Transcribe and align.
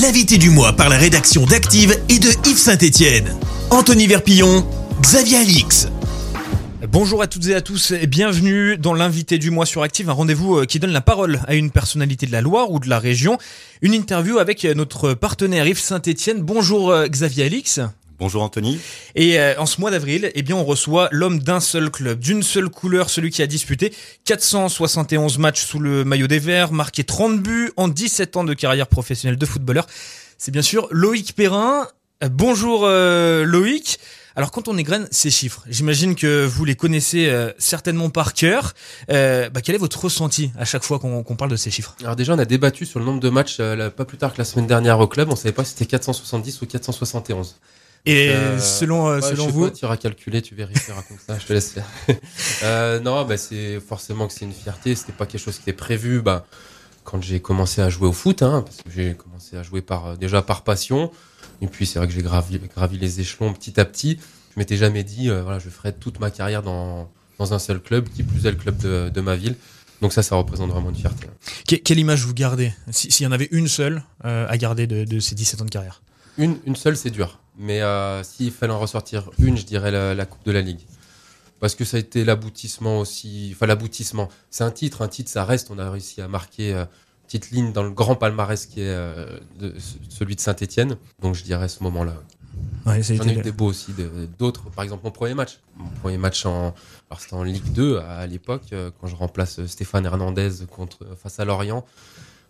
L'invité 0.00 0.38
du 0.38 0.48
mois 0.48 0.72
par 0.72 0.88
la 0.88 0.96
rédaction 0.96 1.44
d'Active 1.44 1.94
et 2.08 2.18
de 2.18 2.30
Yves 2.48 2.56
Saint-Etienne. 2.56 3.36
Anthony 3.70 4.06
Verpillon, 4.06 4.66
Xavier 5.02 5.36
Alix. 5.36 5.88
Bonjour 6.88 7.20
à 7.20 7.26
toutes 7.26 7.48
et 7.48 7.54
à 7.54 7.60
tous 7.60 7.90
et 7.90 8.06
bienvenue 8.06 8.78
dans 8.78 8.94
l'invité 8.94 9.36
du 9.36 9.50
mois 9.50 9.66
sur 9.66 9.82
Active, 9.82 10.08
un 10.08 10.14
rendez-vous 10.14 10.60
euh, 10.60 10.64
qui 10.64 10.78
donne 10.78 10.92
la 10.92 11.02
parole 11.02 11.40
à 11.46 11.56
une 11.56 11.70
personnalité 11.70 12.24
de 12.24 12.32
la 12.32 12.40
Loire 12.40 12.70
ou 12.70 12.78
de 12.78 12.88
la 12.88 12.98
région. 12.98 13.36
Une 13.82 13.92
interview 13.92 14.38
avec 14.38 14.64
euh, 14.64 14.72
notre 14.72 15.12
partenaire 15.12 15.66
Yves 15.66 15.78
Saint-Etienne. 15.78 16.40
Bonjour 16.40 16.90
euh, 16.90 17.06
Xavier 17.06 17.44
Alix. 17.44 17.80
Bonjour 18.18 18.42
Anthony. 18.42 18.78
Et 19.14 19.38
en 19.58 19.66
ce 19.66 19.80
mois 19.80 19.90
d'avril, 19.90 20.30
eh 20.34 20.42
bien, 20.42 20.56
on 20.56 20.64
reçoit 20.64 21.08
l'homme 21.10 21.40
d'un 21.40 21.60
seul 21.60 21.90
club, 21.90 22.20
d'une 22.20 22.42
seule 22.42 22.68
couleur, 22.68 23.10
celui 23.10 23.30
qui 23.30 23.42
a 23.42 23.46
disputé 23.46 23.92
471 24.24 25.38
matchs 25.38 25.64
sous 25.64 25.78
le 25.78 26.04
maillot 26.04 26.26
des 26.26 26.38
Verts, 26.38 26.72
marqué 26.72 27.04
30 27.04 27.42
buts 27.42 27.72
en 27.76 27.88
17 27.88 28.36
ans 28.36 28.44
de 28.44 28.54
carrière 28.54 28.86
professionnelle 28.86 29.38
de 29.38 29.46
footballeur. 29.46 29.86
C'est 30.38 30.52
bien 30.52 30.62
sûr 30.62 30.88
Loïc 30.90 31.34
Perrin. 31.34 31.88
Bonjour 32.30 32.86
Loïc. 32.86 33.98
Alors 34.36 34.50
quand 34.50 34.66
on 34.66 34.76
égrène 34.76 35.06
ces 35.12 35.30
chiffres, 35.30 35.62
j'imagine 35.68 36.16
que 36.16 36.44
vous 36.44 36.64
les 36.64 36.74
connaissez 36.74 37.28
euh, 37.28 37.52
certainement 37.58 38.10
par 38.10 38.34
cœur. 38.34 38.74
Euh, 39.10 39.48
bah, 39.48 39.60
quel 39.60 39.76
est 39.76 39.78
votre 39.78 40.02
ressenti 40.02 40.50
à 40.58 40.64
chaque 40.64 40.82
fois 40.82 40.98
qu'on 40.98 41.22
parle 41.36 41.52
de 41.52 41.56
ces 41.56 41.70
chiffres? 41.70 41.94
Alors 42.02 42.16
déjà, 42.16 42.34
on 42.34 42.38
a 42.38 42.44
débattu 42.44 42.84
sur 42.84 42.98
le 42.98 43.04
nombre 43.04 43.20
de 43.20 43.28
matchs 43.30 43.58
euh, 43.60 43.90
pas 43.90 44.04
plus 44.04 44.18
tard 44.18 44.32
que 44.32 44.38
la 44.38 44.44
semaine 44.44 44.66
dernière 44.66 44.98
au 44.98 45.06
club. 45.06 45.28
On 45.30 45.36
savait 45.36 45.52
pas 45.52 45.64
si 45.64 45.70
c'était 45.70 45.86
470 45.86 46.62
ou 46.62 46.66
471. 46.66 47.60
Et 48.06 48.32
selon 48.58 49.20
selon 49.20 49.48
vous, 49.48 49.70
tu 49.70 49.84
iras 49.84 49.96
calculer, 49.96 50.42
tu 50.42 50.54
vérifieras 50.54 51.02
comme 51.08 51.18
ça. 51.26 51.38
Je 51.38 51.46
te 51.46 51.52
laisse 51.52 51.72
faire. 51.72 53.00
non, 53.02 53.24
bah, 53.24 53.36
c'est 53.36 53.80
forcément 53.80 54.26
que 54.26 54.32
c'est 54.32 54.44
une 54.44 54.52
fierté. 54.52 54.94
C'était 54.94 55.12
pas 55.12 55.26
quelque 55.26 55.40
chose 55.40 55.56
qui 55.56 55.62
était 55.62 55.72
prévu. 55.72 56.20
Bah, 56.20 56.46
quand 57.04 57.22
j'ai 57.22 57.40
commencé 57.40 57.80
à 57.80 57.90
jouer 57.90 58.08
au 58.08 58.12
foot, 58.12 58.42
hein, 58.42 58.62
parce 58.64 58.78
que 58.78 58.90
j'ai 58.90 59.14
commencé 59.14 59.56
à 59.56 59.62
jouer 59.62 59.82
par 59.82 60.16
déjà 60.16 60.42
par 60.42 60.64
passion. 60.64 61.10
Et 61.60 61.66
puis 61.66 61.86
c'est 61.86 61.98
vrai 61.98 62.08
que 62.08 62.14
j'ai 62.14 62.22
gravi, 62.22 62.58
gravi, 62.74 62.98
les 62.98 63.20
échelons 63.20 63.52
petit 63.52 63.78
à 63.78 63.84
petit. 63.84 64.18
Je 64.54 64.58
m'étais 64.58 64.76
jamais 64.76 65.04
dit, 65.04 65.30
euh, 65.30 65.42
voilà, 65.42 65.58
je 65.58 65.68
ferai 65.68 65.92
toute 65.92 66.20
ma 66.20 66.30
carrière 66.30 66.62
dans, 66.62 67.10
dans 67.38 67.54
un 67.54 67.58
seul 67.58 67.80
club, 67.80 68.08
qui 68.08 68.22
plus 68.22 68.46
est 68.46 68.50
le 68.50 68.56
club 68.56 68.76
de, 68.78 69.10
de 69.12 69.20
ma 69.20 69.36
ville. 69.36 69.56
Donc 70.00 70.12
ça, 70.12 70.22
ça 70.22 70.36
représente 70.36 70.70
vraiment 70.70 70.90
une 70.90 70.96
fierté. 70.96 71.26
quelle 71.66 71.98
image 71.98 72.24
vous 72.24 72.34
gardez 72.34 72.72
S'il 72.90 73.24
y 73.24 73.26
en 73.26 73.32
avait 73.32 73.48
une 73.52 73.68
seule 73.68 74.02
euh, 74.24 74.46
à 74.48 74.56
garder 74.58 74.86
de, 74.86 75.04
de, 75.04 75.20
ces 75.20 75.34
17 75.34 75.62
ans 75.62 75.64
de 75.64 75.70
carrière? 75.70 76.02
Une, 76.38 76.58
une 76.66 76.76
seule, 76.76 76.96
c'est 76.96 77.10
dur. 77.10 77.40
Mais 77.56 77.82
euh, 77.82 78.22
s'il 78.22 78.50
fallait 78.50 78.72
en 78.72 78.78
ressortir 78.78 79.30
une, 79.38 79.56
je 79.56 79.64
dirais 79.64 79.90
la, 79.90 80.14
la, 80.14 80.26
Coupe 80.26 80.44
de 80.44 80.52
la 80.52 80.60
Ligue. 80.60 80.80
Parce 81.60 81.74
que 81.74 81.84
ça 81.84 81.96
a 81.96 82.00
été 82.00 82.24
l'aboutissement 82.24 82.98
aussi. 82.98 83.52
Enfin, 83.54 83.66
l'aboutissement. 83.66 84.28
C'est 84.50 84.64
un 84.64 84.70
titre. 84.70 85.02
Un 85.02 85.08
titre, 85.08 85.30
ça 85.30 85.44
reste. 85.44 85.70
On 85.70 85.78
a 85.78 85.90
réussi 85.90 86.20
à 86.20 86.28
marquer 86.28 86.74
euh, 86.74 86.84
petite 87.26 87.50
ligne 87.50 87.72
dans 87.72 87.82
le 87.82 87.90
grand 87.90 88.16
palmarès 88.16 88.66
qui 88.66 88.80
est 88.80 88.88
euh, 88.88 89.38
de, 89.58 89.74
celui 90.08 90.36
de 90.36 90.40
Saint-Etienne. 90.40 90.96
Donc 91.20 91.34
je 91.34 91.44
dirais 91.44 91.68
ce 91.68 91.82
moment-là. 91.84 92.14
Ouais, 92.86 93.02
J'en 93.02 93.24
ai 93.24 93.38
eu 93.38 93.42
des 93.42 93.52
beaux 93.52 93.66
aussi, 93.66 93.92
d'autres. 94.38 94.70
Par 94.70 94.84
exemple, 94.84 95.04
mon 95.04 95.10
premier 95.10 95.34
match. 95.34 95.58
Mon 95.76 95.88
premier 96.02 96.18
match 96.18 96.44
en, 96.44 96.74
alors 97.10 97.20
c'était 97.20 97.34
en 97.34 97.42
Ligue 97.42 97.72
2 97.72 97.98
à, 97.98 98.26
l'époque, 98.26 98.64
euh, 98.72 98.90
quand 99.00 99.06
je 99.06 99.16
remplace 99.16 99.64
Stéphane 99.66 100.04
Hernandez 100.04 100.50
contre, 100.70 101.06
face 101.16 101.40
à 101.40 101.44
Lorient. 101.44 101.84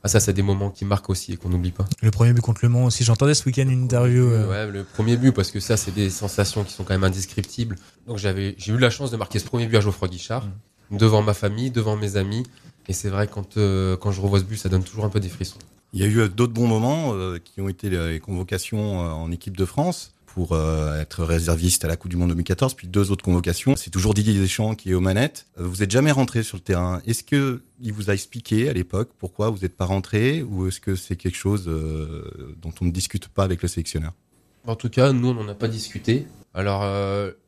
Ah, 0.05 0.09
ça, 0.09 0.21
c'est 0.21 0.35
des 0.35 0.43
moments 0.43 0.71
qui 0.71 0.85
marquent 0.85 1.09
aussi 1.09 1.33
et 1.33 1.37
qu'on 1.39 1.49
n'oublie 1.49 1.71
pas. 1.71 1.87
Le 2.03 2.11
premier 2.11 2.35
but 2.35 2.43
contre 2.43 2.61
Le 2.63 2.69
Mans 2.69 2.85
aussi. 2.85 3.05
J'entendais 3.05 3.33
ce 3.33 3.47
week-end 3.47 3.63
une 3.63 3.85
interview. 3.85 4.25
Euh. 4.25 4.47
Ouais, 4.47 4.71
le 4.71 4.85
premier 4.85 5.17
but, 5.17 5.33
parce 5.33 5.51
que 5.51 5.61
ça, 5.61 5.79
c'est 5.79 5.93
des 5.93 6.11
sensations 6.11 6.63
qui 6.63 6.75
sont 6.75 6.85
quand 6.85 6.93
même 6.93 7.05
indescriptibles. 7.05 7.77
Donc, 8.07 8.19
j'avais, 8.19 8.55
j'ai 8.59 8.75
eu 8.75 8.79
la 8.79 8.91
chance 8.91 9.11
de 9.11 9.17
marquer 9.17 9.39
ce 9.39 9.47
premier 9.47 9.67
but 9.67 9.79
à 9.79 9.81
Geoffroy 9.81 10.09
Guichard, 10.09 10.47
mm. 10.91 10.99
devant 10.99 11.23
ma 11.23 11.33
famille, 11.33 11.71
devant 11.71 11.97
mes 11.97 12.17
amis. 12.19 12.43
Et 12.87 12.93
c'est 12.93 13.09
vrai, 13.09 13.29
quand, 13.29 13.57
euh, 13.57 13.97
quand 13.97 14.11
je 14.11 14.21
revois 14.21 14.41
ce 14.41 14.45
but, 14.45 14.59
ça 14.59 14.69
donne 14.69 14.85
toujours 14.85 15.07
un 15.07 15.09
peu 15.09 15.21
des 15.21 15.31
frissons. 15.31 15.57
Il 15.95 16.01
y 16.01 16.03
a 16.03 16.07
eu 16.07 16.19
euh, 16.19 16.29
d'autres 16.29 16.53
bons 16.53 16.67
moments 16.67 17.15
euh, 17.15 17.39
qui 17.43 17.63
ont 17.63 17.71
été 17.71 17.89
les 17.89 18.21
convocations 18.21 18.99
en 18.99 19.33
équipe 19.33 19.57
de 19.57 19.65
France 19.65 20.14
pour 20.35 20.57
être 20.57 21.23
réserviste 21.23 21.85
à 21.85 21.89
la 21.89 21.97
Coupe 21.97 22.11
du 22.11 22.17
Monde 22.17 22.31
2014, 22.31 22.75
puis 22.75 22.89
deux 22.89 23.13
autres 23.13 23.25
convocations. 23.25 23.77
C'est 23.77 23.91
toujours 23.91 24.15
Didier 24.15 24.35
Deschamps 24.35 24.75
qui 24.75 24.91
est 24.91 24.95
aux 24.95 25.01
manettes. 25.01 25.47
Vous 25.57 25.77
n'êtes 25.77 25.93
jamais 25.93 26.11
rentré 26.11 26.43
sur 26.43 26.57
le 26.57 26.63
terrain. 26.63 27.01
Est-ce 27.07 27.23
que 27.23 27.63
il 27.81 27.93
vous 27.93 28.11
a 28.11 28.15
expliqué 28.15 28.69
à 28.69 28.73
l'époque 28.73 29.11
pourquoi 29.19 29.51
vous 29.51 29.59
n'êtes 29.59 29.77
pas 29.77 29.85
rentré, 29.85 30.43
ou 30.43 30.67
est-ce 30.67 30.81
que 30.81 30.97
c'est 30.97 31.15
quelque 31.15 31.37
chose 31.37 31.67
dont 31.67 32.73
on 32.81 32.85
ne 32.85 32.91
discute 32.91 33.29
pas 33.29 33.45
avec 33.45 33.63
le 33.63 33.69
sélectionneur? 33.69 34.13
En 34.67 34.75
tout 34.75 34.89
cas, 34.89 35.13
nous, 35.13 35.29
on 35.29 35.35
n'en 35.35 35.49
a 35.49 35.55
pas 35.55 35.69
discuté. 35.69 36.27
Alors, 36.53 36.85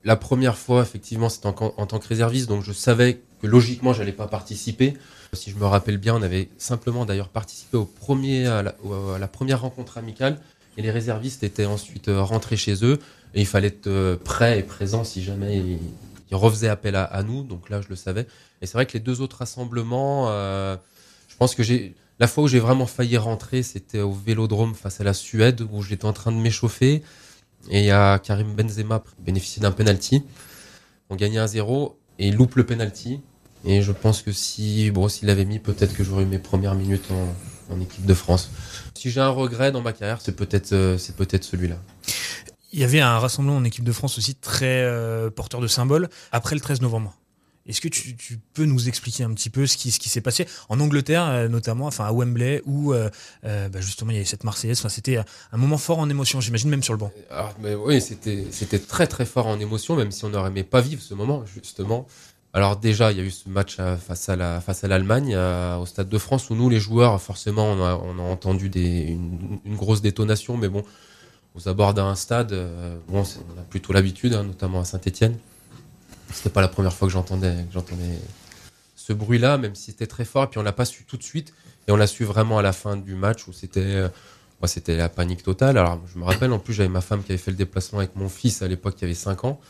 la 0.05 0.16
première 0.16 0.56
fois, 0.56 0.82
effectivement, 0.82 1.28
c'était 1.28 1.47
en, 1.47 1.75
en, 1.77 1.87
tant 1.87 1.99
que 1.99 2.06
réserviste, 2.06 2.49
donc 2.49 2.62
je 2.62 2.72
savais 2.72 3.21
que 3.41 3.47
logiquement, 3.47 3.93
j'allais 3.93 4.12
pas 4.12 4.28
participer. 4.28 4.94
Si 5.32 5.50
je 5.50 5.56
me 5.56 5.65
rappelle 5.65 5.99
bien, 5.99 6.15
on 6.15 6.22
avait 6.22 6.49
simplement 6.56 7.05
d'ailleurs 7.05 7.28
participé 7.28 7.77
au 7.77 7.84
premier, 7.84 8.47
à 8.47 8.62
la, 8.62 9.28
première 9.28 9.61
rencontre 9.61 9.99
amicale 9.99 10.41
et 10.76 10.82
les 10.82 10.91
réservistes 10.91 11.42
étaient 11.42 11.66
ensuite 11.66 12.09
euh, 12.09 12.22
rentrés 12.22 12.56
chez 12.56 12.84
eux 12.84 12.98
et 13.34 13.41
il 13.41 13.47
fallait 13.47 13.69
être 13.69 13.87
euh, 13.87 14.16
prêt 14.16 14.59
et 14.59 14.62
présent 14.62 15.04
si 15.04 15.22
jamais 15.22 15.59
ils, 15.59 15.78
refaisaient 16.32 16.69
appel 16.69 16.97
à, 16.97 17.22
nous. 17.22 17.44
Donc 17.44 17.70
là, 17.70 17.81
je 17.81 17.88
le 17.88 17.94
savais. 17.94 18.26
Et 18.60 18.66
c'est 18.66 18.72
vrai 18.72 18.84
que 18.84 18.94
les 18.94 19.00
deux 19.00 19.20
autres 19.20 19.38
rassemblements, 19.38 20.26
euh, 20.28 20.76
je 21.28 21.37
pense 21.37 21.54
que 21.54 21.62
j'ai 21.62 21.94
la 22.19 22.26
fois 22.26 22.44
où 22.44 22.48
j'ai 22.48 22.59
vraiment 22.59 22.87
failli 22.87 23.16
rentrer, 23.16 23.62
c'était 23.62 24.00
au 24.00 24.12
Vélodrome 24.12 24.75
face 24.75 25.00
à 25.00 25.04
la 25.04 25.14
Suède 25.14 25.62
où 25.70 25.82
j'étais 25.82 26.04
en 26.04 26.12
train 26.12 26.32
de 26.32 26.37
m'échauffer 26.37 27.03
et 27.70 27.81
il 27.81 27.84
y 27.84 27.91
a 27.91 28.19
Karim 28.19 28.54
Benzema 28.54 29.03
bénéficié 29.20 29.62
d'un 29.62 29.70
penalty. 29.70 30.25
On 31.10 31.16
gagnait 31.16 31.38
1-0 31.38 31.94
et 32.19 32.28
il 32.28 32.34
loupe 32.34 32.56
le 32.56 32.66
penalty. 32.66 33.20
Et 33.64 33.82
je 33.82 33.93
pense 33.93 34.22
que 34.22 34.32
si, 34.32 34.91
bon, 34.91 35.08
s'il 35.08 35.31
avait 35.31 35.44
mis, 35.44 35.58
peut-être 35.58 35.94
que 35.94 36.04
j'aurais 36.04 36.22
eu 36.22 36.26
mes 36.26 36.38
premières 36.38 36.75
minutes 36.75 37.10
en, 37.10 37.34
en, 37.71 37.81
équipe 37.81 38.04
de 38.04 38.15
France. 38.15 38.50
Si 38.94 39.10
j'ai 39.10 39.21
un 39.21 39.28
regret 39.28 39.72
dans 39.72 39.82
ma 39.82 39.93
carrière, 39.93 40.21
c'est 40.21 40.37
peut-être, 40.37 40.72
euh, 40.72 40.99
c'est 40.99 41.16
peut-être 41.16 41.44
celui-là. 41.44 41.77
Il 42.72 42.81
y 42.81 42.84
avait 42.84 43.00
un 43.00 43.19
rassemblement 43.19 43.56
en 43.56 43.65
équipe 43.65 43.84
de 43.84 43.93
France 43.93 44.19
aussi 44.19 44.34
très 44.34 44.82
euh, 44.82 45.31
porteur 45.31 45.60
de 45.60 45.66
symboles 45.66 46.09
après 46.32 46.55
le 46.55 46.60
13 46.60 46.81
novembre. 46.81 47.16
Est-ce 47.66 47.81
que 47.81 47.88
tu, 47.88 48.15
tu, 48.15 48.38
peux 48.55 48.65
nous 48.65 48.88
expliquer 48.88 49.25
un 49.25 49.32
petit 49.32 49.50
peu 49.50 49.66
ce 49.66 49.76
qui, 49.76 49.91
ce 49.91 49.99
qui 49.99 50.09
s'est 50.09 50.21
passé? 50.21 50.47
En 50.69 50.78
Angleterre, 50.78 51.25
euh, 51.26 51.49
notamment, 51.49 51.87
enfin 51.87 52.05
à 52.05 52.12
Wembley, 52.12 52.62
où 52.65 52.93
euh, 52.93 53.10
bah 53.43 53.81
justement 53.81 54.12
il 54.12 54.15
y 54.15 54.16
avait 54.19 54.26
cette 54.26 54.44
Marseillaise. 54.44 54.78
Enfin, 54.78 54.88
c'était 54.88 55.16
un 55.16 55.56
moment 55.56 55.78
fort 55.78 55.99
en 55.99 56.09
émotion, 56.09 56.41
j'imagine 56.41 56.71
même 56.71 56.82
sur 56.82 56.93
le 56.93 56.99
banc. 56.99 57.12
Alors, 57.31 57.55
mais 57.60 57.75
oui, 57.75 58.00
c'était 58.00 58.47
c'était 58.53 58.78
très 58.78 59.09
très 59.09 59.26
fort 59.26 59.49
en 59.49 59.59
émotion, 59.59 59.97
même 59.97 60.12
si 60.12 60.25
on 60.25 60.28
n'aurait 60.28 60.50
aimé 60.50 60.62
pas 60.62 60.81
vivre 60.81 61.03
ce 61.03 61.15
moment 61.15 61.44
justement. 61.47 62.06
Alors 62.56 62.78
déjà, 62.78 63.12
il 63.12 63.19
y 63.19 63.21
a 63.21 63.25
eu 63.25 63.31
ce 63.31 63.50
match 63.50 63.77
face 63.77 64.31
à 64.31 64.34
la 64.34 64.62
face 64.62 64.83
à 64.83 64.89
l'Allemagne 64.89 65.37
au 65.37 65.84
Stade 65.84 66.09
de 66.09 66.17
France 66.17 66.49
où 66.49 66.55
nous 66.55 66.71
les 66.71 66.81
joueurs, 66.81 67.21
forcément, 67.21 67.67
on 67.67 68.19
a, 68.19 68.22
entendu 68.22 68.71
une, 68.75 69.77
grosse 69.77 70.00
détonation, 70.00 70.56
mais 70.56 70.71
bon, 70.71 70.83
aux 71.55 71.69
abords 71.69 71.93
d'un 71.93 72.15
stade, 72.15 72.55
bon, 73.09 73.25
on 73.25 73.61
a 73.61 73.62
plutôt 73.69 73.93
l'habitude, 73.93 74.33
hein, 74.33 74.43
notamment 74.43 74.81
à 74.81 74.87
Saint-Étienne. 74.87 75.37
C'était 76.33 76.49
pas 76.49 76.62
la 76.62 76.69
première 76.69 76.94
fois 76.94 77.06
que 77.06 77.12
j'entendais, 77.12 77.67
j'entendais 77.75 78.19
ce 78.94 79.12
bruit-là, 79.12 79.59
même 79.59 79.75
si 79.75 79.91
c'était 79.91 80.06
très 80.06 80.25
fort. 80.25 80.44
Et 80.44 80.47
puis 80.47 80.59
on 80.59 80.62
l'a 80.62 80.73
pas 80.73 80.87
su 80.87 81.05
tout 81.05 81.19
de 81.19 81.23
suite, 81.23 81.53
et 81.87 81.93
on 81.93 81.97
l'a 81.97 82.06
su 82.06 82.25
vraiment 82.25 82.56
à 82.56 82.62
la 82.62 82.73
fin 82.73 82.97
du 82.97 83.17
match 83.17 83.47
où 83.49 83.53
c'était, 83.53 83.81
euh, 83.81 84.09
moi 84.62 84.69
c'était 84.69 84.97
la 84.97 85.11
panique 85.11 85.43
totale. 85.43 85.77
Alors 85.77 86.00
je 86.11 86.19
me 86.19 86.25
rappelle, 86.25 86.55
en 86.55 86.59
plus 86.59 86.73
j'avais 86.73 86.88
ma 86.88 87.03
femme 87.03 87.23
qui 87.23 87.33
avait 87.33 87.38
fait 87.38 87.50
le 87.50 87.59
déplacement 87.59 87.99
avec 87.99 88.17
mon 88.17 88.31
fils 88.31 88.62
à 88.62 88.67
l'époque 88.67 88.97
qui 88.97 89.05
avait 89.05 89.12
5 89.12 89.44
ans, 89.44 89.61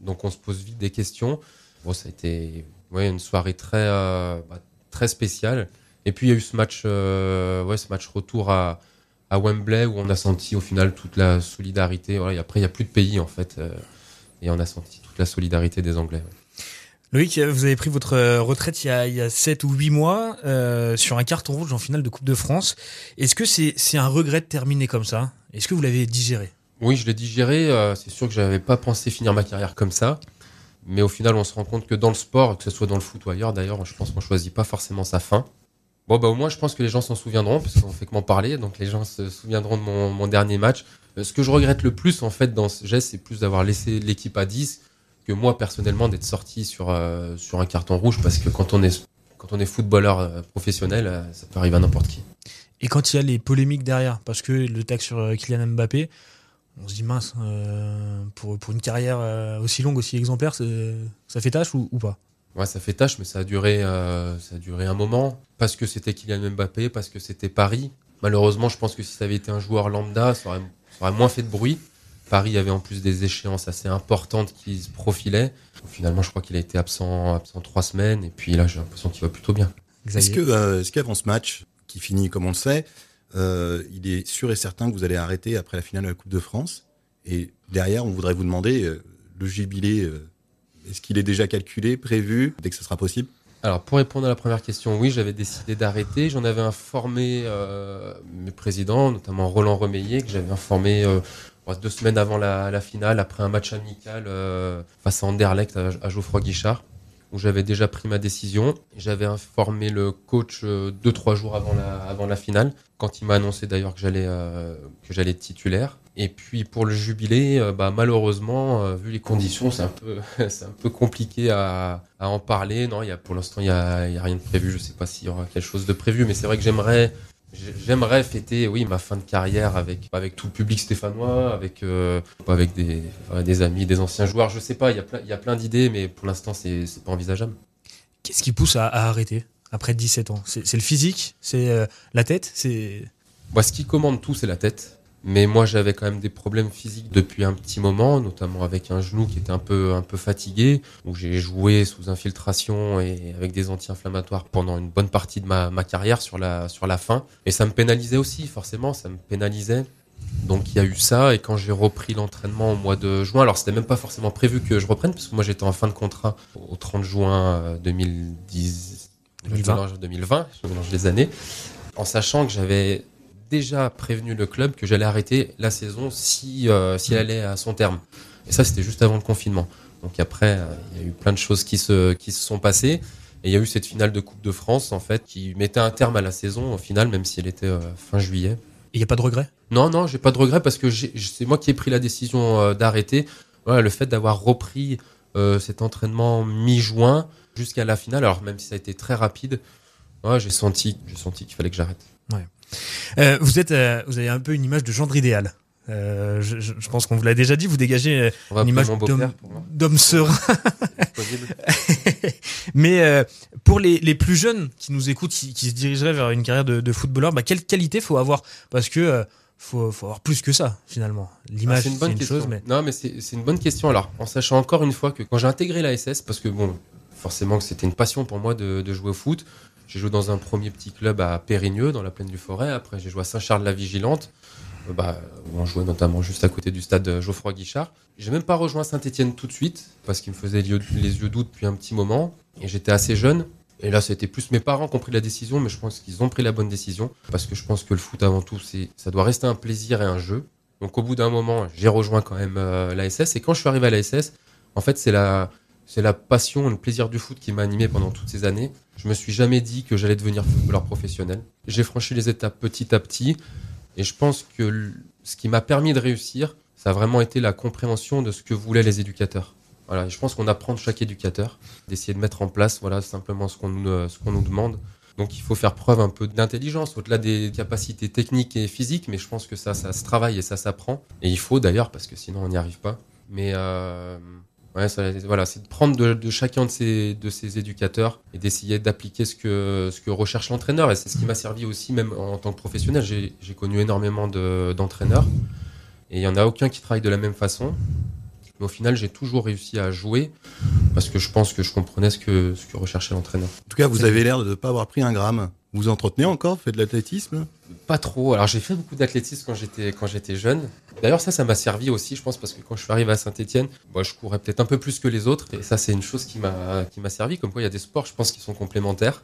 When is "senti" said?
10.16-10.56, 14.66-15.00, 200.50-200.98, 201.16-201.46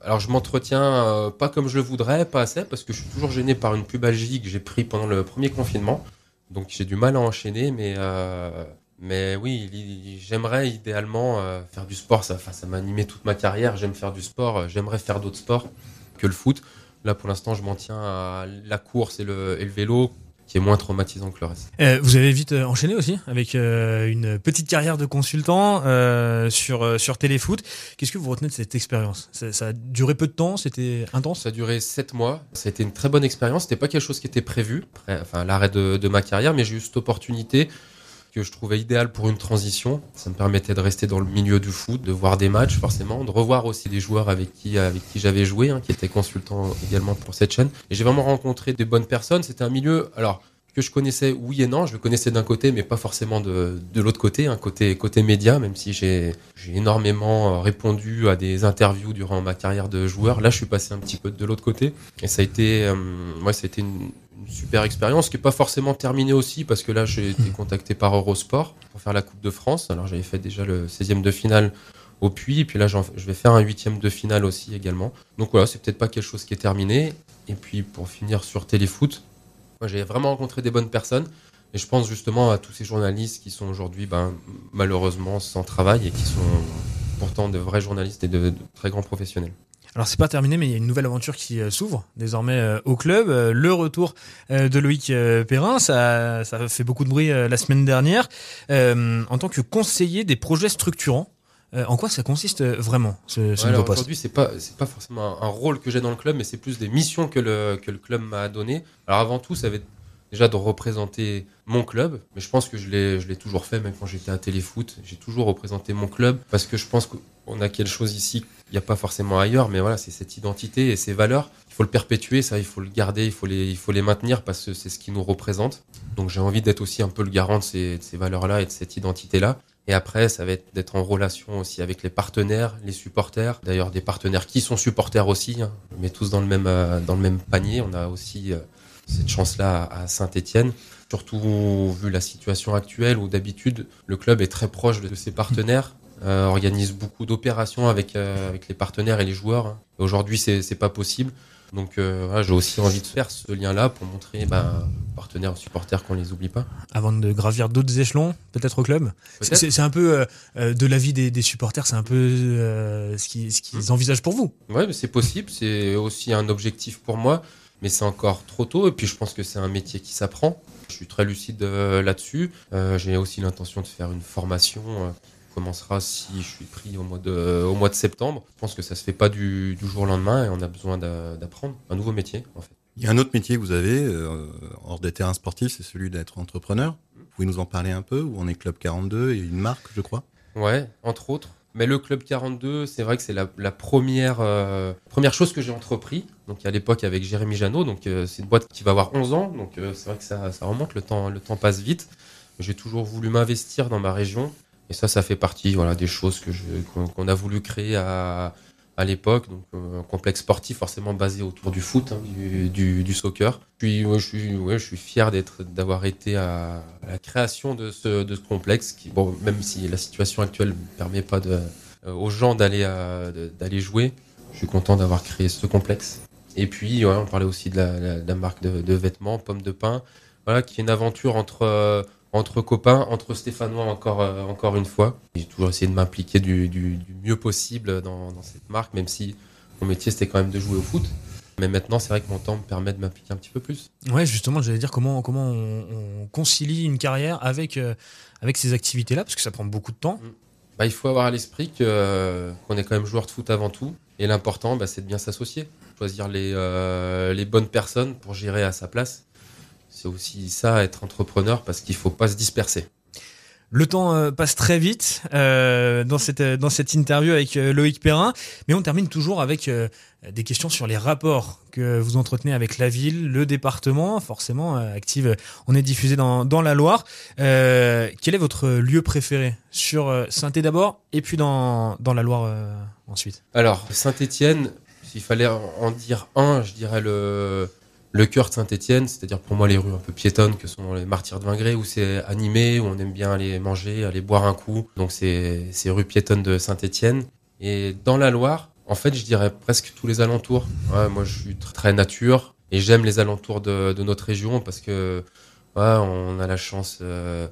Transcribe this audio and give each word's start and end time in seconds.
Alors 0.00 0.20
je 0.20 0.30
m'entretiens 0.30 0.82
euh, 0.82 1.30
pas 1.30 1.48
comme 1.48 1.68
je 1.68 1.76
le 1.76 1.82
voudrais, 1.82 2.24
pas 2.24 2.42
assez 2.42 2.64
parce 2.64 2.84
que 2.84 2.92
je 2.92 3.02
suis 3.02 3.10
toujours 3.10 3.30
gêné 3.30 3.54
par 3.54 3.74
une 3.74 3.84
pubalgie 3.84 4.40
que 4.40 4.48
j'ai 4.48 4.60
pris 4.60 4.84
pendant 4.84 5.06
le 5.06 5.24
premier 5.24 5.50
confinement. 5.50 6.04
Donc 6.50 6.66
j'ai 6.70 6.84
du 6.84 6.96
mal 6.96 7.16
à 7.16 7.20
enchaîner 7.20 7.70
mais 7.70 7.94
euh, 7.98 8.64
oui, 9.40 10.18
j'aimerais 10.20 10.68
idéalement 10.68 11.40
euh, 11.40 11.62
faire 11.70 11.86
du 11.86 11.94
sport. 11.94 12.24
Ça, 12.24 12.38
m'a 12.66 12.76
animé 12.76 13.06
toute 13.06 13.24
ma 13.24 13.34
carrière. 13.34 13.76
J'aime 13.76 13.94
faire 13.94 14.12
du 14.12 14.22
sport. 14.22 14.68
J'aimerais 14.68 14.98
faire 14.98 15.20
d'autres 15.20 15.36
sports 15.36 15.68
que 16.16 16.26
le 16.26 16.32
foot. 16.32 16.62
Là, 17.04 17.14
pour 17.14 17.28
l'instant, 17.28 17.54
je 17.54 17.62
m'en 17.62 17.74
tiens 17.74 17.98
à 17.98 18.46
la 18.64 18.78
course 18.78 19.20
et 19.20 19.24
le, 19.24 19.56
et 19.60 19.64
le 19.64 19.70
vélo, 19.70 20.10
qui 20.46 20.56
est 20.56 20.60
moins 20.60 20.78
traumatisant 20.78 21.30
que 21.30 21.40
le 21.42 21.46
reste. 21.46 21.70
Euh, 21.78 21.98
vous 22.02 22.16
avez 22.16 22.32
vite 22.32 22.52
euh, 22.52 22.64
enchaîné 22.64 22.94
aussi 22.94 23.18
avec 23.26 23.54
euh, 23.54 24.08
une 24.08 24.38
petite 24.38 24.66
carrière 24.66 24.96
de 24.96 25.04
consultant 25.04 25.82
euh, 25.84 26.48
sur 26.48 26.98
sur 26.98 27.18
Téléfoot. 27.18 27.62
Qu'est-ce 27.98 28.12
que 28.12 28.18
vous 28.18 28.30
retenez 28.30 28.48
de 28.48 28.54
cette 28.54 28.74
expérience? 28.74 29.28
Ça, 29.30 29.52
ça 29.52 29.68
a 29.68 29.72
duré 29.74 30.14
peu 30.14 30.26
de 30.26 30.32
temps, 30.32 30.56
c'était 30.56 31.04
intense? 31.12 31.42
Ça 31.42 31.50
a 31.50 31.52
duré 31.52 31.80
sept 31.80 32.14
mois. 32.14 32.42
Ça 32.54 32.68
a 32.68 32.70
été 32.70 32.82
une 32.82 32.92
très 32.92 33.10
bonne 33.10 33.24
expérience. 33.24 33.64
C'était 33.64 33.76
pas 33.76 33.88
quelque 33.88 34.00
chose 34.00 34.20
qui 34.20 34.26
était 34.26 34.40
prévu, 34.40 34.86
après, 34.94 35.20
enfin 35.20 35.44
l'arrêt 35.44 35.68
de, 35.68 35.98
de 35.98 36.08
ma 36.08 36.22
carrière, 36.22 36.54
mais 36.54 36.64
j'ai 36.64 36.76
eu 36.76 36.80
cette 36.80 36.96
opportunité 36.96 37.68
que 38.32 38.42
je 38.42 38.52
trouvais 38.52 38.78
idéal 38.78 39.12
pour 39.12 39.28
une 39.28 39.38
transition. 39.38 40.00
Ça 40.14 40.30
me 40.30 40.34
permettait 40.34 40.74
de 40.74 40.80
rester 40.80 41.06
dans 41.06 41.18
le 41.18 41.26
milieu 41.26 41.60
du 41.60 41.70
foot, 41.70 42.02
de 42.02 42.12
voir 42.12 42.36
des 42.36 42.48
matchs 42.48 42.78
forcément, 42.78 43.24
de 43.24 43.30
revoir 43.30 43.66
aussi 43.66 43.88
des 43.88 44.00
joueurs 44.00 44.28
avec 44.28 44.52
qui 44.52 44.78
avec 44.78 45.02
qui 45.12 45.18
j'avais 45.18 45.44
joué, 45.44 45.70
hein, 45.70 45.80
qui 45.80 45.92
étaient 45.92 46.08
consultants 46.08 46.70
également 46.88 47.14
pour 47.14 47.34
cette 47.34 47.52
chaîne. 47.52 47.70
Et 47.90 47.94
j'ai 47.94 48.04
vraiment 48.04 48.24
rencontré 48.24 48.72
des 48.72 48.84
bonnes 48.84 49.06
personnes. 49.06 49.42
C'était 49.42 49.64
un 49.64 49.70
milieu, 49.70 50.10
alors 50.16 50.42
que 50.74 50.82
je 50.82 50.90
connaissais 50.90 51.32
oui 51.32 51.62
et 51.62 51.66
non. 51.66 51.86
Je 51.86 51.94
le 51.94 51.98
connaissais 51.98 52.30
d'un 52.30 52.42
côté, 52.42 52.70
mais 52.70 52.82
pas 52.82 52.96
forcément 52.96 53.40
de, 53.40 53.80
de 53.92 54.00
l'autre 54.00 54.20
côté, 54.20 54.46
hein, 54.46 54.56
côté 54.56 54.96
côté 54.96 55.22
média, 55.22 55.58
même 55.58 55.74
si 55.74 55.92
j'ai 55.92 56.34
énormément 56.72 57.60
répondu 57.62 58.28
à 58.28 58.36
des 58.36 58.64
interviews 58.64 59.12
durant 59.12 59.40
ma 59.40 59.54
carrière 59.54 59.88
de 59.88 60.06
joueur. 60.06 60.40
Là, 60.40 60.50
je 60.50 60.56
suis 60.56 60.66
passé 60.66 60.94
un 60.94 60.98
petit 60.98 61.16
peu 61.16 61.30
de 61.30 61.44
l'autre 61.44 61.64
côté, 61.64 61.94
et 62.22 62.28
ça 62.28 62.42
a 62.42 62.44
été, 62.44 62.84
euh, 62.84 62.94
ça 63.52 63.64
a 63.64 63.66
été 63.66 63.80
une, 63.80 64.10
une 64.38 64.48
super 64.48 64.82
expérience 64.84 65.28
qui 65.28 65.36
n'est 65.36 65.42
pas 65.42 65.50
forcément 65.50 65.94
terminée 65.94 66.32
aussi 66.32 66.64
parce 66.64 66.82
que 66.82 66.92
là 66.92 67.04
j'ai 67.04 67.30
été 67.30 67.50
contacté 67.50 67.94
par 67.94 68.14
Eurosport 68.16 68.74
pour 68.92 69.00
faire 69.00 69.12
la 69.12 69.22
Coupe 69.22 69.40
de 69.40 69.50
France. 69.50 69.90
Alors 69.90 70.06
j'avais 70.06 70.22
fait 70.22 70.38
déjà 70.38 70.64
le 70.64 70.86
16e 70.86 71.22
de 71.22 71.30
finale 71.30 71.72
au 72.20 72.30
Puy 72.30 72.60
et 72.60 72.64
puis 72.64 72.78
là 72.78 72.86
je 72.86 72.98
vais 72.98 73.34
faire 73.34 73.52
un 73.52 73.60
huitième 73.60 73.98
de 73.98 74.08
finale 74.08 74.44
aussi 74.44 74.74
également. 74.74 75.12
Donc 75.38 75.50
voilà, 75.52 75.66
c'est 75.66 75.80
peut-être 75.80 75.98
pas 75.98 76.08
quelque 76.08 76.24
chose 76.24 76.44
qui 76.44 76.54
est 76.54 76.58
terminé. 76.58 77.12
Et 77.48 77.54
puis 77.54 77.82
pour 77.82 78.08
finir 78.08 78.44
sur 78.44 78.66
Téléfoot, 78.66 79.22
moi 79.80 79.88
j'ai 79.88 80.02
vraiment 80.02 80.30
rencontré 80.30 80.62
des 80.62 80.70
bonnes 80.70 80.90
personnes 80.90 81.26
et 81.74 81.78
je 81.78 81.86
pense 81.86 82.08
justement 82.08 82.50
à 82.50 82.58
tous 82.58 82.72
ces 82.72 82.84
journalistes 82.84 83.42
qui 83.42 83.50
sont 83.50 83.66
aujourd'hui 83.66 84.06
ben, 84.06 84.34
malheureusement 84.72 85.40
sans 85.40 85.64
travail 85.64 86.08
et 86.08 86.10
qui 86.10 86.24
sont 86.24 86.40
pourtant 87.18 87.48
de 87.48 87.58
vrais 87.58 87.80
journalistes 87.80 88.24
et 88.24 88.28
de, 88.28 88.50
de 88.50 88.54
très 88.74 88.90
grands 88.90 89.02
professionnels. 89.02 89.52
Alors 89.98 90.06
c'est 90.06 90.16
pas 90.16 90.28
terminé, 90.28 90.56
mais 90.56 90.68
il 90.68 90.70
y 90.70 90.74
a 90.74 90.76
une 90.76 90.86
nouvelle 90.86 91.06
aventure 91.06 91.34
qui 91.34 91.60
euh, 91.60 91.70
s'ouvre 91.70 92.04
désormais 92.16 92.52
euh, 92.52 92.78
au 92.84 92.94
club. 92.94 93.28
Euh, 93.30 93.52
le 93.52 93.72
retour 93.72 94.14
de 94.48 94.78
Loïc 94.78 95.12
Perrin, 95.48 95.80
ça, 95.80 96.44
ça 96.44 96.68
fait 96.68 96.84
beaucoup 96.84 97.02
de 97.02 97.08
bruit 97.08 97.30
la 97.30 97.56
semaine 97.56 97.84
dernière. 97.84 98.28
en 98.70 99.38
tant 99.38 99.48
que 99.48 99.60
conseiller 99.60 100.22
des 100.22 100.36
projets 100.36 100.68
structurants, 100.68 101.32
en 101.74 101.96
quoi 101.96 102.08
ça 102.08 102.22
consiste 102.22 102.62
vraiment 102.62 103.18
ce, 103.26 103.56
ce 103.56 103.66
nouveau 103.66 103.82
poste? 103.82 103.98
Aujourd'hui, 103.98 104.14
c'est 104.14 104.28
pas 104.28 104.52
c'est 104.58 104.76
pas 104.76 104.86
forcément 104.86 105.42
un, 105.42 105.48
rôle 105.48 105.80
que 105.80 105.90
j'ai 105.90 106.00
dans 106.00 106.10
le 106.10 106.16
club, 106.16 106.36
mais 106.36 106.44
c'est 106.44 106.58
plus 106.58 106.78
des 106.78 106.88
missions 106.88 107.26
que 107.26 107.40
le 107.40 107.76
que 107.82 107.90
le 107.90 107.98
club 107.98 108.22
m'a 108.22 108.48
donné. 108.48 108.84
Alors 109.08 109.18
avant 109.18 109.40
tout, 109.40 109.56
ça 109.56 109.68
va 109.68 109.76
être 109.76 109.86
déjà 110.30 110.46
de 110.46 110.56
représenter 110.56 111.46
mon 111.66 111.82
club, 111.82 112.20
mais 112.34 112.40
je 112.40 112.48
pense 112.48 112.68
que 112.68 112.78
je 112.78 112.88
l'ai, 112.88 113.20
je 113.20 113.26
l'ai 113.26 113.36
toujours 113.36 113.66
fait, 113.66 113.80
même 113.80 113.94
quand 113.98 114.06
j'étais 114.06 114.30
à 114.30 114.38
Téléfoot. 114.38 114.96
J'ai 115.04 115.16
toujours 115.16 115.46
représenté 115.46 115.92
mon 115.92 116.06
club 116.06 116.38
parce 116.50 116.66
que 116.66 116.76
je 116.76 116.86
pense 116.86 117.08
qu'on 117.48 117.60
a 117.60 117.68
quelque 117.68 117.88
chose 117.88 118.14
ici 118.14 118.40
qu'il 118.40 118.72
n'y 118.72 118.78
a 118.78 118.82
pas 118.82 118.96
forcément 118.96 119.40
ailleurs, 119.40 119.68
mais 119.68 119.80
voilà, 119.80 119.96
c'est 119.96 120.10
cette 120.10 120.36
identité 120.36 120.90
et 120.90 120.96
ces 120.96 121.14
valeurs. 121.14 121.50
Il 121.68 121.74
faut 121.74 121.82
le 121.82 121.88
perpétuer, 121.88 122.42
ça, 122.42 122.58
il 122.58 122.64
faut 122.64 122.80
le 122.80 122.90
garder, 122.90 123.24
il 123.24 123.32
faut 123.32 123.46
les, 123.46 123.68
il 123.68 123.76
faut 123.76 123.92
les 123.92 124.02
maintenir 124.02 124.42
parce 124.42 124.66
que 124.66 124.74
c'est 124.74 124.88
ce 124.88 124.98
qui 124.98 125.10
nous 125.10 125.22
représente. 125.22 125.84
Donc 126.16 126.28
j'ai 126.28 126.40
envie 126.40 126.60
d'être 126.60 126.80
aussi 126.80 127.02
un 127.02 127.08
peu 127.08 127.22
le 127.22 127.30
garant 127.30 127.58
de 127.58 127.64
ces, 127.64 127.98
valeurs-là 128.12 128.60
et 128.60 128.66
de 128.66 128.70
cette 128.70 128.96
identité-là. 128.96 129.58
Et 129.86 129.94
après, 129.94 130.28
ça 130.28 130.44
va 130.44 130.52
être 130.52 130.66
d'être 130.74 130.96
en 130.96 131.02
relation 131.02 131.60
aussi 131.60 131.80
avec 131.80 132.02
les 132.02 132.10
partenaires, 132.10 132.76
les 132.84 132.92
supporters. 132.92 133.58
D'ailleurs, 133.62 133.90
des 133.90 134.02
partenaires 134.02 134.46
qui 134.46 134.60
sont 134.60 134.76
supporters 134.76 135.26
aussi. 135.26 135.62
Hein. 135.62 135.72
On 135.96 136.02
met 136.02 136.10
tous 136.10 136.28
dans 136.28 136.40
le 136.40 136.46
même, 136.46 136.66
euh, 136.66 137.00
dans 137.00 137.14
le 137.14 137.22
même 137.22 137.38
panier. 137.38 137.80
On 137.80 137.94
a 137.94 138.08
aussi 138.08 138.52
euh, 138.52 138.58
cette 139.06 139.28
chance-là 139.28 139.88
à 139.90 140.06
Saint-Etienne. 140.06 140.72
Surtout 141.08 141.96
vu 142.02 142.10
la 142.10 142.20
situation 142.20 142.74
actuelle 142.74 143.16
où 143.16 143.28
d'habitude 143.28 143.86
le 144.06 144.16
club 144.18 144.42
est 144.42 144.48
très 144.48 144.68
proche 144.68 145.00
de 145.00 145.14
ses 145.14 145.30
partenaires, 145.30 145.96
euh, 146.24 146.46
organise 146.46 146.92
beaucoup 146.92 147.26
d'opérations 147.26 147.88
avec, 147.88 148.16
euh, 148.16 148.48
avec 148.48 148.68
les 148.68 148.74
partenaires 148.74 149.20
et 149.20 149.24
les 149.24 149.32
joueurs. 149.32 149.78
Aujourd'hui, 149.98 150.38
c'est, 150.38 150.62
c'est 150.62 150.74
pas 150.74 150.88
possible. 150.88 151.32
Donc 151.72 151.98
euh, 151.98 152.24
voilà, 152.26 152.42
j'ai 152.42 152.52
aussi 152.52 152.80
envie 152.80 153.00
de 153.00 153.06
faire 153.06 153.30
ce 153.30 153.52
lien-là 153.52 153.88
pour 153.90 154.06
montrer 154.06 154.46
ben, 154.46 154.88
aux 155.12 155.16
partenaires, 155.16 155.52
aux 155.52 155.56
supporters 155.56 156.02
qu'on 156.04 156.14
les 156.14 156.32
oublie 156.32 156.48
pas. 156.48 156.66
Avant 156.92 157.12
de 157.12 157.32
gravir 157.32 157.68
d'autres 157.68 157.98
échelons, 157.98 158.34
peut-être 158.52 158.78
au 158.78 158.82
club? 158.82 159.12
C'est, 159.40 159.80
un 159.80 159.90
peu 159.90 160.26
euh, 160.56 160.74
de 160.74 160.86
l'avis 160.86 161.12
des, 161.12 161.30
des 161.30 161.42
supporters, 161.42 161.86
c'est 161.86 161.96
un 161.96 162.02
peu 162.02 162.14
euh, 162.14 163.18
ce 163.18 163.28
qu'ils, 163.28 163.52
qu'ils 163.52 163.92
envisagent 163.92 164.22
pour 164.22 164.32
vous. 164.32 164.52
Mais 164.68 164.92
c'est 164.92 165.08
possible. 165.08 165.50
C'est 165.50 165.94
aussi 165.94 166.32
un 166.32 166.48
objectif 166.48 167.00
pour 167.00 167.18
moi, 167.18 167.42
mais 167.82 167.90
c'est 167.90 168.04
encore 168.04 168.44
trop 168.46 168.64
tôt. 168.64 168.88
Et 168.88 168.92
puis 168.92 169.06
je 169.06 169.16
pense 169.16 169.34
que 169.34 169.42
c'est 169.42 169.58
un 169.58 169.68
métier 169.68 170.00
qui 170.00 170.12
s'apprend. 170.12 170.62
Je 170.88 170.94
suis 170.94 171.06
très 171.06 171.26
lucide 171.26 171.62
là-dessus. 171.62 172.50
J'ai 172.96 173.18
aussi 173.18 173.42
l'intention 173.42 173.82
de 173.82 173.86
faire 173.86 174.10
une 174.10 174.22
formation 174.22 175.12
commencera 175.58 176.00
si 176.00 176.40
je 176.40 176.46
suis 176.48 176.64
pris 176.64 176.96
au 176.96 177.02
mois 177.02 177.18
de, 177.18 177.64
au 177.64 177.74
mois 177.74 177.88
de 177.88 177.94
septembre. 177.94 178.44
Je 178.54 178.60
pense 178.60 178.74
que 178.74 178.82
ça 178.82 178.94
se 178.94 179.02
fait 179.02 179.12
pas 179.12 179.28
du, 179.28 179.74
du 179.74 179.86
jour 179.88 180.02
au 180.02 180.06
lendemain 180.06 180.44
et 180.44 180.48
on 180.48 180.60
a 180.60 180.68
besoin 180.68 180.98
d'a- 180.98 181.36
d'apprendre 181.36 181.74
un 181.90 181.96
nouveau 181.96 182.12
métier 182.12 182.44
en 182.54 182.60
fait. 182.60 182.70
Il 182.96 183.02
y 183.02 183.06
a 183.06 183.10
un 183.10 183.18
autre 183.18 183.30
métier 183.34 183.56
que 183.56 183.60
vous 183.60 183.72
avez, 183.72 184.04
euh, 184.04 184.46
hors 184.84 184.98
des 185.00 185.12
terrains 185.12 185.34
sportifs, 185.34 185.74
c'est 185.76 185.82
celui 185.82 186.10
d'être 186.10 186.38
entrepreneur. 186.38 186.96
Vous 187.16 187.24
pouvez 187.34 187.46
nous 187.46 187.58
en 187.58 187.66
parler 187.66 187.90
un 187.90 188.02
peu 188.02 188.20
Où 188.22 188.34
on 188.36 188.46
est 188.48 188.54
Club 188.54 188.76
42 188.78 189.32
et 189.32 189.38
une 189.38 189.58
marque, 189.58 189.86
je 189.94 190.00
crois 190.00 190.22
Ouais, 190.56 190.88
entre 191.02 191.30
autres. 191.30 191.48
Mais 191.74 191.86
le 191.86 191.98
Club 191.98 192.22
42, 192.24 192.86
c'est 192.86 193.02
vrai 193.02 193.16
que 193.16 193.22
c'est 193.22 193.32
la, 193.32 193.48
la 193.58 193.70
première, 193.72 194.38
euh, 194.40 194.92
première 195.10 195.34
chose 195.34 195.52
que 195.52 195.60
j'ai 195.60 195.70
entrepris. 195.72 196.24
Donc 196.48 196.64
à 196.66 196.70
l'époque 196.70 197.02
avec 197.04 197.22
Jérémy 197.24 197.56
Janot, 197.56 197.84
donc 197.84 198.06
euh, 198.06 198.26
c'est 198.26 198.42
une 198.42 198.48
boîte 198.48 198.66
qui 198.72 198.82
va 198.84 198.92
avoir 198.92 199.12
11 199.14 199.32
ans. 199.34 199.48
Donc 199.56 199.72
c'est 199.76 200.06
vrai 200.08 200.16
que 200.18 200.24
ça, 200.24 200.50
ça 200.52 200.66
remonte, 200.66 200.94
le 200.94 201.02
temps, 201.02 201.28
le 201.30 201.40
temps 201.40 201.56
passe 201.56 201.80
vite. 201.80 202.08
J'ai 202.58 202.74
toujours 202.74 203.04
voulu 203.04 203.28
m'investir 203.28 203.88
dans 203.88 204.00
ma 204.00 204.12
région. 204.12 204.52
Et 204.90 204.94
ça, 204.94 205.08
ça 205.08 205.22
fait 205.22 205.36
partie 205.36 205.74
voilà, 205.74 205.94
des 205.94 206.06
choses 206.06 206.40
que 206.40 206.50
qu'on 207.14 207.28
a 207.28 207.34
voulu 207.34 207.60
créer 207.60 207.96
à, 207.96 208.54
à 208.96 209.04
l'époque. 209.04 209.48
Donc 209.48 209.64
euh, 209.74 210.00
un 210.00 210.02
complexe 210.02 210.40
sportif 210.40 210.78
forcément 210.78 211.14
basé 211.14 211.42
autour 211.42 211.70
du 211.70 211.80
foot, 211.80 212.12
hein, 212.12 212.20
du, 212.70 213.04
du, 213.04 213.14
soccer. 213.14 213.60
Puis 213.78 214.02
je 214.02 214.18
suis, 214.18 214.56
ouais, 214.56 214.78
je 214.78 214.84
suis 214.84 214.96
fier 214.96 215.30
d'être, 215.30 215.62
d'avoir 215.62 216.04
été 216.04 216.36
à, 216.36 216.82
la 217.06 217.18
création 217.18 217.74
de 217.74 217.90
ce, 217.90 218.22
de 218.22 218.34
ce 218.34 218.40
complexe. 218.40 218.96
Bon, 219.14 219.34
même 219.42 219.62
si 219.62 219.86
la 219.88 219.96
situation 219.96 220.42
actuelle 220.42 220.70
ne 220.70 220.96
permet 220.96 221.22
pas 221.22 221.40
euh, 221.46 221.60
aux 222.06 222.30
gens 222.30 222.54
d'aller 222.54 222.84
d'aller 223.58 223.80
jouer, 223.80 224.12
je 224.52 224.58
suis 224.58 224.66
content 224.66 224.96
d'avoir 224.96 225.22
créé 225.22 225.48
ce 225.48 225.66
complexe. 225.66 226.20
Et 226.56 226.66
puis, 226.66 227.06
on 227.06 227.24
parlait 227.26 227.46
aussi 227.46 227.70
de 227.70 227.76
la, 228.26 228.34
marque 228.34 228.62
de, 228.62 228.80
de 228.80 228.94
vêtements, 228.94 229.38
Pomme 229.38 229.62
de 229.62 229.70
Pain, 229.70 230.02
voilà, 230.44 230.62
qui 230.62 230.80
est 230.80 230.82
une 230.82 230.90
aventure 230.90 231.36
entre, 231.36 231.62
euh, 231.62 232.02
entre 232.32 232.60
copains, 232.60 233.06
entre 233.10 233.34
Stéphanois 233.34 233.84
encore, 233.84 234.20
euh, 234.20 234.42
encore 234.44 234.76
une 234.76 234.84
fois. 234.84 235.18
J'ai 235.34 235.44
toujours 235.44 235.70
essayé 235.70 235.86
de 235.86 235.94
m'impliquer 235.94 236.40
du, 236.40 236.68
du- 236.68 236.96
du 236.96 237.14
mieux 237.24 237.36
possible 237.36 238.02
dans, 238.02 238.32
dans 238.32 238.42
cette 238.42 238.68
marque, 238.68 238.92
même 238.94 239.08
si 239.08 239.34
mon 239.80 239.86
métier 239.86 240.12
c'était 240.12 240.26
quand 240.26 240.38
même 240.38 240.50
de 240.50 240.60
jouer 240.60 240.76
au 240.78 240.82
foot. 240.82 241.04
Mais 241.60 241.66
maintenant, 241.68 241.98
c'est 241.98 242.10
vrai 242.10 242.20
que 242.20 242.28
mon 242.28 242.38
temps 242.38 242.56
me 242.56 242.62
permet 242.62 242.92
de 242.92 243.00
m'impliquer 243.00 243.32
un 243.32 243.36
petit 243.36 243.50
peu 243.50 243.58
plus. 243.58 243.90
Ouais, 244.12 244.26
justement, 244.26 244.62
j'allais 244.62 244.78
dire 244.78 244.92
comment 244.92 245.22
comment 245.22 245.46
on, 245.50 245.86
on 246.22 246.26
concilie 246.26 246.84
une 246.84 246.98
carrière 246.98 247.44
avec 247.44 247.76
euh, 247.76 247.94
avec 248.42 248.56
ces 248.56 248.74
activités-là, 248.74 249.24
parce 249.24 249.34
que 249.34 249.40
ça 249.40 249.50
prend 249.50 249.64
beaucoup 249.64 249.90
de 249.90 249.96
temps. 249.96 250.20
Bah, 250.78 250.86
il 250.86 250.92
faut 250.92 251.08
avoir 251.08 251.26
à 251.26 251.30
l'esprit 251.32 251.72
euh, 251.80 252.52
qu'on 252.68 252.76
est 252.76 252.84
quand 252.84 252.94
même 252.94 253.06
joueur 253.06 253.26
de 253.26 253.30
foot 253.32 253.50
avant 253.50 253.70
tout. 253.70 253.96
Et 254.20 254.28
l'important, 254.28 254.76
bah, 254.76 254.86
c'est 254.86 255.00
de 255.00 255.06
bien 255.06 255.18
s'associer. 255.18 255.68
Choisir 255.98 256.28
les, 256.28 256.52
les 257.34 257.44
bonnes 257.44 257.66
personnes 257.66 258.14
pour 258.14 258.34
gérer 258.34 258.62
à 258.62 258.70
sa 258.70 258.86
place. 258.86 259.24
C'est 259.90 260.08
aussi 260.08 260.50
ça, 260.50 260.82
être 260.84 261.04
entrepreneur, 261.04 261.62
parce 261.62 261.80
qu'il 261.80 261.94
faut 261.96 262.10
pas 262.10 262.28
se 262.28 262.36
disperser. 262.36 262.86
Le 263.70 263.86
temps 263.86 264.14
euh, 264.14 264.30
passe 264.30 264.54
très 264.54 264.78
vite 264.78 265.22
euh, 265.34 266.02
dans 266.02 266.16
cette 266.16 266.40
euh, 266.40 266.56
dans 266.56 266.70
cette 266.70 266.94
interview 266.94 267.32
avec 267.32 267.54
Loïc 267.54 268.00
Perrin, 268.00 268.32
mais 268.66 268.72
on 268.72 268.80
termine 268.80 269.08
toujours 269.08 269.42
avec 269.42 269.68
euh, 269.68 270.30
des 270.32 270.42
questions 270.42 270.70
sur 270.70 270.86
les 270.86 270.96
rapports 270.96 271.60
que 271.70 272.00
vous 272.00 272.16
entretenez 272.16 272.54
avec 272.54 272.78
la 272.78 272.88
ville, 272.88 273.28
le 273.28 273.44
département. 273.44 274.20
Forcément, 274.20 274.78
euh, 274.78 274.94
Active, 274.96 275.36
on 275.66 275.74
est 275.74 275.82
diffusé 275.82 276.16
dans 276.16 276.46
dans 276.46 276.62
la 276.62 276.74
Loire. 276.74 277.04
Quel 277.36 278.34
est 278.34 278.38
votre 278.38 278.68
lieu 278.68 279.02
préféré? 279.02 279.54
Sur 279.70 280.08
euh, 280.08 280.24
Saint-Étienne 280.30 280.64
d'abord 280.64 281.02
et 281.12 281.20
puis 281.20 281.36
dans 281.36 281.96
dans 282.00 282.14
la 282.14 282.22
Loire 282.22 282.50
ensuite 283.06 283.44
Alors, 283.52 283.86
Saint-Étienne, 283.90 284.72
s'il 285.02 285.20
fallait 285.20 285.46
en 285.46 285.90
dire 285.90 286.28
un, 286.36 286.62
je 286.62 286.72
dirais 286.72 287.02
le, 287.02 287.68
le 288.12 288.26
cœur 288.26 288.48
de 288.48 288.54
Saint-Étienne, 288.54 289.06
c'est-à-dire 289.06 289.38
pour 289.38 289.56
moi 289.56 289.68
les 289.68 289.76
rues 289.76 289.92
un 289.92 289.98
peu 289.98 290.12
piétonnes 290.12 290.56
que 290.56 290.66
sont 290.66 290.94
les 290.94 291.04
Martyrs 291.04 291.40
de 291.40 291.44
Vingré, 291.44 291.74
où 291.74 291.84
c'est 291.84 292.24
animé, 292.24 292.80
où 292.80 292.84
on 292.84 292.98
aime 292.98 293.12
bien 293.12 293.30
aller 293.32 293.58
manger, 293.58 294.04
aller 294.04 294.20
boire 294.20 294.44
un 294.44 294.54
coup. 294.54 294.88
Donc, 294.96 295.12
c'est 295.12 295.68
ces 295.72 295.90
rues 295.90 296.04
piétonnes 296.04 296.42
de 296.42 296.58
Saint-Étienne. 296.58 297.24
Et 297.60 297.94
dans 298.04 298.16
la 298.16 298.30
Loire, 298.30 298.70
en 298.86 298.94
fait, 298.94 299.14
je 299.14 299.24
dirais 299.24 299.52
presque 299.52 299.92
tous 299.94 300.06
les 300.06 300.20
alentours. 300.20 300.66
Ouais, 300.92 301.08
moi, 301.08 301.24
je 301.24 301.38
suis 301.38 301.54
tr- 301.54 301.72
très 301.72 301.92
nature 301.92 302.54
et 302.70 302.80
j'aime 302.80 303.04
les 303.04 303.18
alentours 303.18 303.60
de, 303.60 303.92
de 303.92 304.02
notre 304.02 304.24
région 304.24 304.60
parce 304.60 304.80
que 304.80 305.22
ouais, 305.76 305.82
on 305.82 306.40
a 306.40 306.46
la 306.46 306.56
chance 306.56 306.98
euh, 307.02 307.48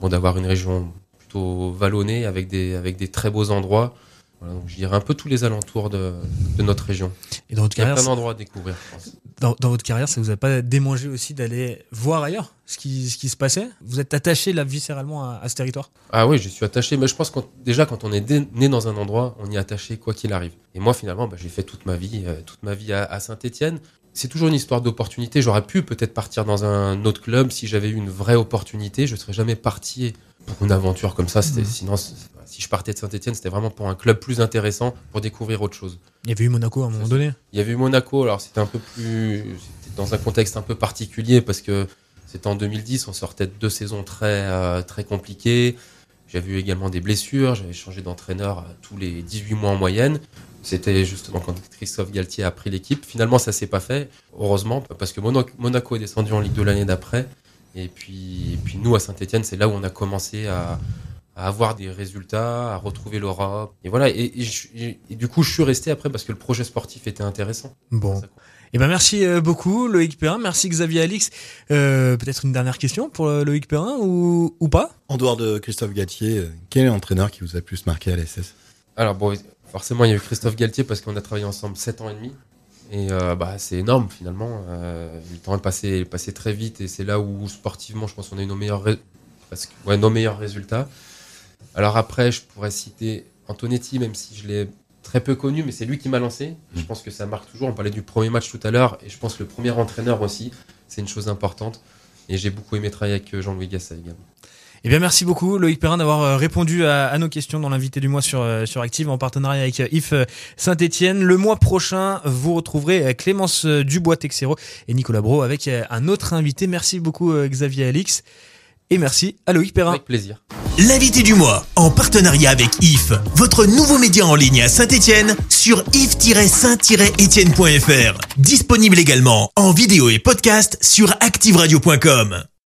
bon, 0.00 0.08
d'avoir 0.08 0.38
une 0.38 0.46
région 0.46 0.90
plutôt 1.18 1.72
vallonnée 1.72 2.24
avec 2.24 2.48
des, 2.48 2.74
avec 2.74 2.96
des 2.96 3.08
très 3.08 3.30
beaux 3.30 3.50
endroits. 3.50 3.94
Voilà, 4.40 4.54
donc 4.54 4.64
je 4.66 4.76
dirais 4.76 4.96
un 4.96 5.00
peu 5.00 5.14
tous 5.14 5.28
les 5.28 5.44
alentours 5.44 5.90
de, 5.90 6.14
de 6.56 6.62
notre 6.62 6.84
région. 6.84 7.12
Et 7.50 7.54
dans 7.54 7.62
votre 7.62 7.76
Il 7.76 7.80
y 7.80 7.82
a 7.82 7.84
carrière, 7.86 8.02
plein 8.02 8.10
d'endroits 8.10 8.32
à 8.32 8.34
découvrir, 8.34 8.74
je 8.74 8.94
pense. 8.96 9.16
Dans, 9.42 9.68
votre 9.68 9.82
carrière, 9.82 10.08
ça 10.08 10.20
vous 10.20 10.30
a 10.30 10.36
pas 10.36 10.62
démangé 10.62 11.08
aussi 11.08 11.34
d'aller 11.34 11.84
voir 11.90 12.22
ailleurs 12.22 12.54
ce 12.66 12.78
qui 12.78 13.28
se 13.28 13.36
passait? 13.36 13.68
Vous 13.82 14.00
êtes 14.00 14.14
attaché 14.14 14.52
là 14.52 14.64
viscéralement 14.64 15.28
à, 15.30 15.48
ce 15.48 15.54
territoire? 15.54 15.90
Ah 16.10 16.26
oui, 16.26 16.38
je 16.38 16.48
suis 16.48 16.64
attaché. 16.64 16.96
Mais 16.96 17.06
je 17.06 17.14
pense 17.14 17.30
que 17.30 17.40
déjà, 17.64 17.84
quand 17.84 18.04
on 18.04 18.12
est 18.12 18.30
né 18.54 18.68
dans 18.68 18.88
un 18.88 18.96
endroit, 18.96 19.36
on 19.40 19.50
y 19.50 19.56
est 19.56 19.58
attaché 19.58 19.96
quoi 19.98 20.14
qu'il 20.14 20.32
arrive. 20.32 20.52
Et 20.74 20.80
moi, 20.80 20.94
finalement, 20.94 21.28
bah, 21.28 21.36
j'ai 21.38 21.48
fait 21.48 21.64
toute 21.64 21.84
ma 21.84 21.96
vie, 21.96 22.22
euh, 22.26 22.40
toute 22.46 22.62
ma 22.62 22.74
vie 22.74 22.92
à, 22.92 23.04
à 23.04 23.20
Saint-Étienne. 23.20 23.78
C'est 24.14 24.28
toujours 24.28 24.48
une 24.48 24.54
histoire 24.54 24.80
d'opportunité. 24.80 25.42
J'aurais 25.42 25.62
pu 25.66 25.82
peut-être 25.82 26.14
partir 26.14 26.44
dans 26.44 26.64
un 26.64 27.04
autre 27.04 27.20
club 27.22 27.50
si 27.50 27.66
j'avais 27.66 27.88
eu 27.88 27.94
une 27.94 28.10
vraie 28.10 28.34
opportunité. 28.34 29.06
Je 29.06 29.16
serais 29.16 29.32
jamais 29.32 29.56
parti 29.56 30.12
pour 30.46 30.56
une 30.66 30.72
aventure 30.72 31.14
comme 31.14 31.28
ça. 31.28 31.40
C'était, 31.42 31.60
Mhm. 31.60 31.66
Sinon, 31.66 31.96
si 31.96 32.60
je 32.60 32.68
partais 32.68 32.92
de 32.92 32.98
Saint-Etienne, 32.98 33.34
c'était 33.34 33.48
vraiment 33.48 33.70
pour 33.70 33.88
un 33.88 33.94
club 33.94 34.18
plus 34.18 34.40
intéressant, 34.40 34.94
pour 35.12 35.20
découvrir 35.20 35.62
autre 35.62 35.74
chose. 35.76 35.98
Il 36.24 36.30
y 36.30 36.32
avait 36.32 36.44
eu 36.44 36.48
Monaco 36.48 36.82
à 36.82 36.86
un 36.86 36.90
moment 36.90 37.08
donné. 37.08 37.32
Il 37.52 37.58
y 37.58 37.62
avait 37.62 37.72
eu 37.72 37.76
Monaco, 37.76 38.22
alors 38.24 38.40
c'était 38.40 38.60
un 38.60 38.66
peu 38.66 38.78
plus. 38.78 39.38
C'était 39.82 39.96
dans 39.96 40.14
un 40.14 40.18
contexte 40.18 40.56
un 40.56 40.62
peu 40.62 40.74
particulier 40.74 41.40
parce 41.40 41.60
que 41.62 41.86
c'était 42.26 42.46
en 42.46 42.54
2010, 42.54 43.08
on 43.08 43.12
sortait 43.12 43.46
de 43.46 43.52
deux 43.60 43.70
saisons 43.70 44.02
très, 44.04 44.26
euh, 44.26 44.82
très 44.82 45.04
compliquées. 45.04 45.76
J'avais 46.32 46.52
eu 46.52 46.58
également 46.58 46.88
des 46.88 47.00
blessures, 47.00 47.54
j'avais 47.54 47.72
changé 47.74 48.00
d'entraîneur 48.00 48.60
euh, 48.60 48.62
tous 48.80 48.96
les 48.96 49.22
18 49.22 49.54
mois 49.54 49.70
en 49.70 49.76
moyenne. 49.76 50.18
C'était 50.62 51.04
justement 51.04 51.40
quand 51.40 51.54
Christophe 51.72 52.10
Galtier 52.12 52.44
a 52.44 52.50
pris 52.50 52.70
l'équipe. 52.70 53.04
Finalement, 53.04 53.38
ça 53.38 53.52
s'est 53.52 53.66
pas 53.66 53.80
fait, 53.80 54.08
heureusement, 54.38 54.80
parce 54.98 55.12
que 55.12 55.20
Monaco, 55.20 55.96
est 55.96 55.98
descendu 55.98 56.32
en 56.32 56.40
Ligue 56.40 56.52
2 56.52 56.62
l'année 56.62 56.84
d'après. 56.84 57.28
Et 57.74 57.88
puis, 57.88 58.52
et 58.54 58.56
puis 58.64 58.78
nous, 58.78 58.94
à 58.94 59.00
Saint-Etienne, 59.00 59.44
c'est 59.44 59.56
là 59.56 59.66
où 59.68 59.72
on 59.72 59.82
a 59.82 59.90
commencé 59.90 60.46
à, 60.46 60.78
à 61.34 61.46
avoir 61.48 61.74
des 61.74 61.90
résultats, 61.90 62.74
à 62.74 62.76
retrouver 62.76 63.18
l'Europe. 63.18 63.74
Et 63.82 63.88
voilà, 63.88 64.08
et- 64.08 64.32
et 65.10 65.16
du 65.16 65.26
coup, 65.28 65.42
je 65.42 65.52
suis 65.52 65.64
resté 65.64 65.90
après 65.90 66.10
parce 66.10 66.22
que 66.24 66.32
le 66.32 66.38
projet 66.38 66.64
sportif 66.64 67.06
était 67.06 67.22
intéressant. 67.24 67.74
Bon. 67.90 68.22
Eh 68.74 68.78
ben 68.78 68.88
merci 68.88 69.24
euh, 69.24 69.40
beaucoup 69.42 69.86
Loïc 69.86 70.18
Perrin, 70.18 70.38
merci 70.38 70.68
Xavier 70.68 71.02
Alix. 71.02 71.28
Euh, 71.70 72.16
Peut-être 72.16 72.44
une 72.46 72.52
dernière 72.52 72.78
question 72.78 73.10
pour 73.10 73.26
euh, 73.26 73.44
Loïc 73.44 73.68
Perrin 73.68 73.96
ou, 74.00 74.56
ou 74.60 74.68
pas? 74.68 74.90
En 75.08 75.18
dehors 75.18 75.36
de 75.36 75.58
Christophe 75.58 75.92
Galtier, 75.92 76.48
quel 76.70 76.84
est 76.84 76.88
l'entraîneur 76.88 77.30
qui 77.30 77.40
vous 77.40 77.54
a 77.56 77.60
plus 77.60 77.84
marqué 77.84 78.12
à 78.12 78.16
l'SS 78.16 78.54
Alors 78.96 79.14
bon, 79.14 79.36
forcément, 79.70 80.04
il 80.04 80.10
y 80.10 80.12
a 80.14 80.16
eu 80.16 80.20
Christophe 80.20 80.56
Galtier 80.56 80.84
parce 80.84 81.02
qu'on 81.02 81.14
a 81.16 81.20
travaillé 81.20 81.44
ensemble 81.44 81.76
7 81.76 82.00
ans 82.00 82.08
et 82.08 82.14
demi. 82.14 82.32
Et 82.90 83.10
euh, 83.10 83.34
bah, 83.34 83.58
c'est 83.58 83.76
énorme 83.76 84.08
finalement. 84.08 84.64
Euh, 84.68 85.20
le 85.30 85.36
temps 85.38 85.54
est 85.56 85.60
passé, 85.62 85.88
est 86.00 86.04
passé 86.06 86.32
très 86.32 86.54
vite 86.54 86.80
et 86.80 86.88
c'est 86.88 87.04
là 87.04 87.20
où 87.20 87.46
sportivement, 87.48 88.06
je 88.06 88.14
pense 88.14 88.30
qu'on 88.30 88.38
a 88.38 88.42
eu 88.42 88.46
nos 88.46 88.56
meilleurs, 88.56 88.82
ré- 88.82 88.98
parce 89.50 89.66
que, 89.66 89.72
ouais, 89.86 89.98
nos 89.98 90.08
meilleurs 90.10 90.38
résultats. 90.38 90.88
Alors 91.74 91.98
après, 91.98 92.32
je 92.32 92.40
pourrais 92.40 92.70
citer 92.70 93.26
Antonetti, 93.48 93.98
même 93.98 94.14
si 94.14 94.34
je 94.34 94.46
l'ai 94.48 94.68
très 95.02 95.20
peu 95.20 95.34
connu, 95.34 95.62
mais 95.62 95.72
c'est 95.72 95.84
lui 95.84 95.98
qui 95.98 96.08
m'a 96.08 96.18
lancé. 96.18 96.56
Je 96.74 96.82
pense 96.82 97.02
que 97.02 97.10
ça 97.10 97.26
marque 97.26 97.50
toujours. 97.50 97.68
On 97.68 97.72
parlait 97.72 97.90
du 97.90 98.02
premier 98.02 98.30
match 98.30 98.50
tout 98.50 98.60
à 98.62 98.70
l'heure 98.70 98.98
et 99.04 99.10
je 99.10 99.18
pense 99.18 99.34
que 99.34 99.42
le 99.42 99.48
premier 99.48 99.70
entraîneur 99.70 100.22
aussi, 100.22 100.52
c'est 100.88 101.00
une 101.00 101.08
chose 101.08 101.28
importante. 101.28 101.82
Et 102.28 102.38
j'ai 102.38 102.50
beaucoup 102.50 102.76
aimé 102.76 102.90
travailler 102.90 103.16
avec 103.16 103.34
euh, 103.34 103.42
Jean-Louis 103.42 103.68
Gasset 103.68 103.96
également. 103.96 104.24
Eh 104.84 104.88
bien 104.88 104.98
merci 104.98 105.24
beaucoup 105.24 105.58
Loïc 105.58 105.78
Perrin 105.78 105.96
d'avoir 105.96 106.22
euh, 106.22 106.36
répondu 106.36 106.84
à, 106.84 107.06
à 107.06 107.18
nos 107.18 107.28
questions 107.28 107.60
dans 107.60 107.68
l'invité 107.68 108.00
du 108.00 108.08
mois 108.08 108.22
sur, 108.22 108.40
euh, 108.40 108.66
sur 108.66 108.80
Active 108.80 109.08
en 109.10 109.18
partenariat 109.18 109.62
avec 109.62 109.78
IF 109.78 110.12
Saint-Etienne. 110.56 111.22
Le 111.22 111.36
mois 111.36 111.56
prochain, 111.56 112.20
vous 112.24 112.54
retrouverez 112.54 113.14
Clémence 113.14 113.64
Dubois-Texero 113.64 114.56
et 114.88 114.94
Nicolas 114.94 115.20
Bro 115.20 115.42
avec 115.42 115.68
un 115.68 116.08
autre 116.08 116.32
invité. 116.32 116.66
Merci 116.66 117.00
beaucoup 117.00 117.32
Xavier 117.32 117.86
Alix 117.86 118.22
et 118.92 118.98
merci 118.98 119.36
à 119.46 119.54
Loïc 119.54 119.72
Perrin. 119.72 119.92
Avec 119.92 120.04
plaisir. 120.04 120.42
L'invité 120.78 121.22
du 121.22 121.34
mois, 121.34 121.66
en 121.76 121.90
partenariat 121.90 122.50
avec 122.50 122.68
IF, 122.80 123.12
votre 123.36 123.66
nouveau 123.66 123.98
média 123.98 124.26
en 124.26 124.34
ligne 124.34 124.62
à 124.62 124.68
Saint-Etienne 124.68 125.36
sur 125.48 125.84
if-saint-etienne.fr. 125.94 128.18
Disponible 128.36 128.98
également 128.98 129.50
en 129.56 129.72
vidéo 129.72 130.10
et 130.10 130.18
podcast 130.18 130.76
sur 130.82 131.14
activeradio.com. 131.20 132.51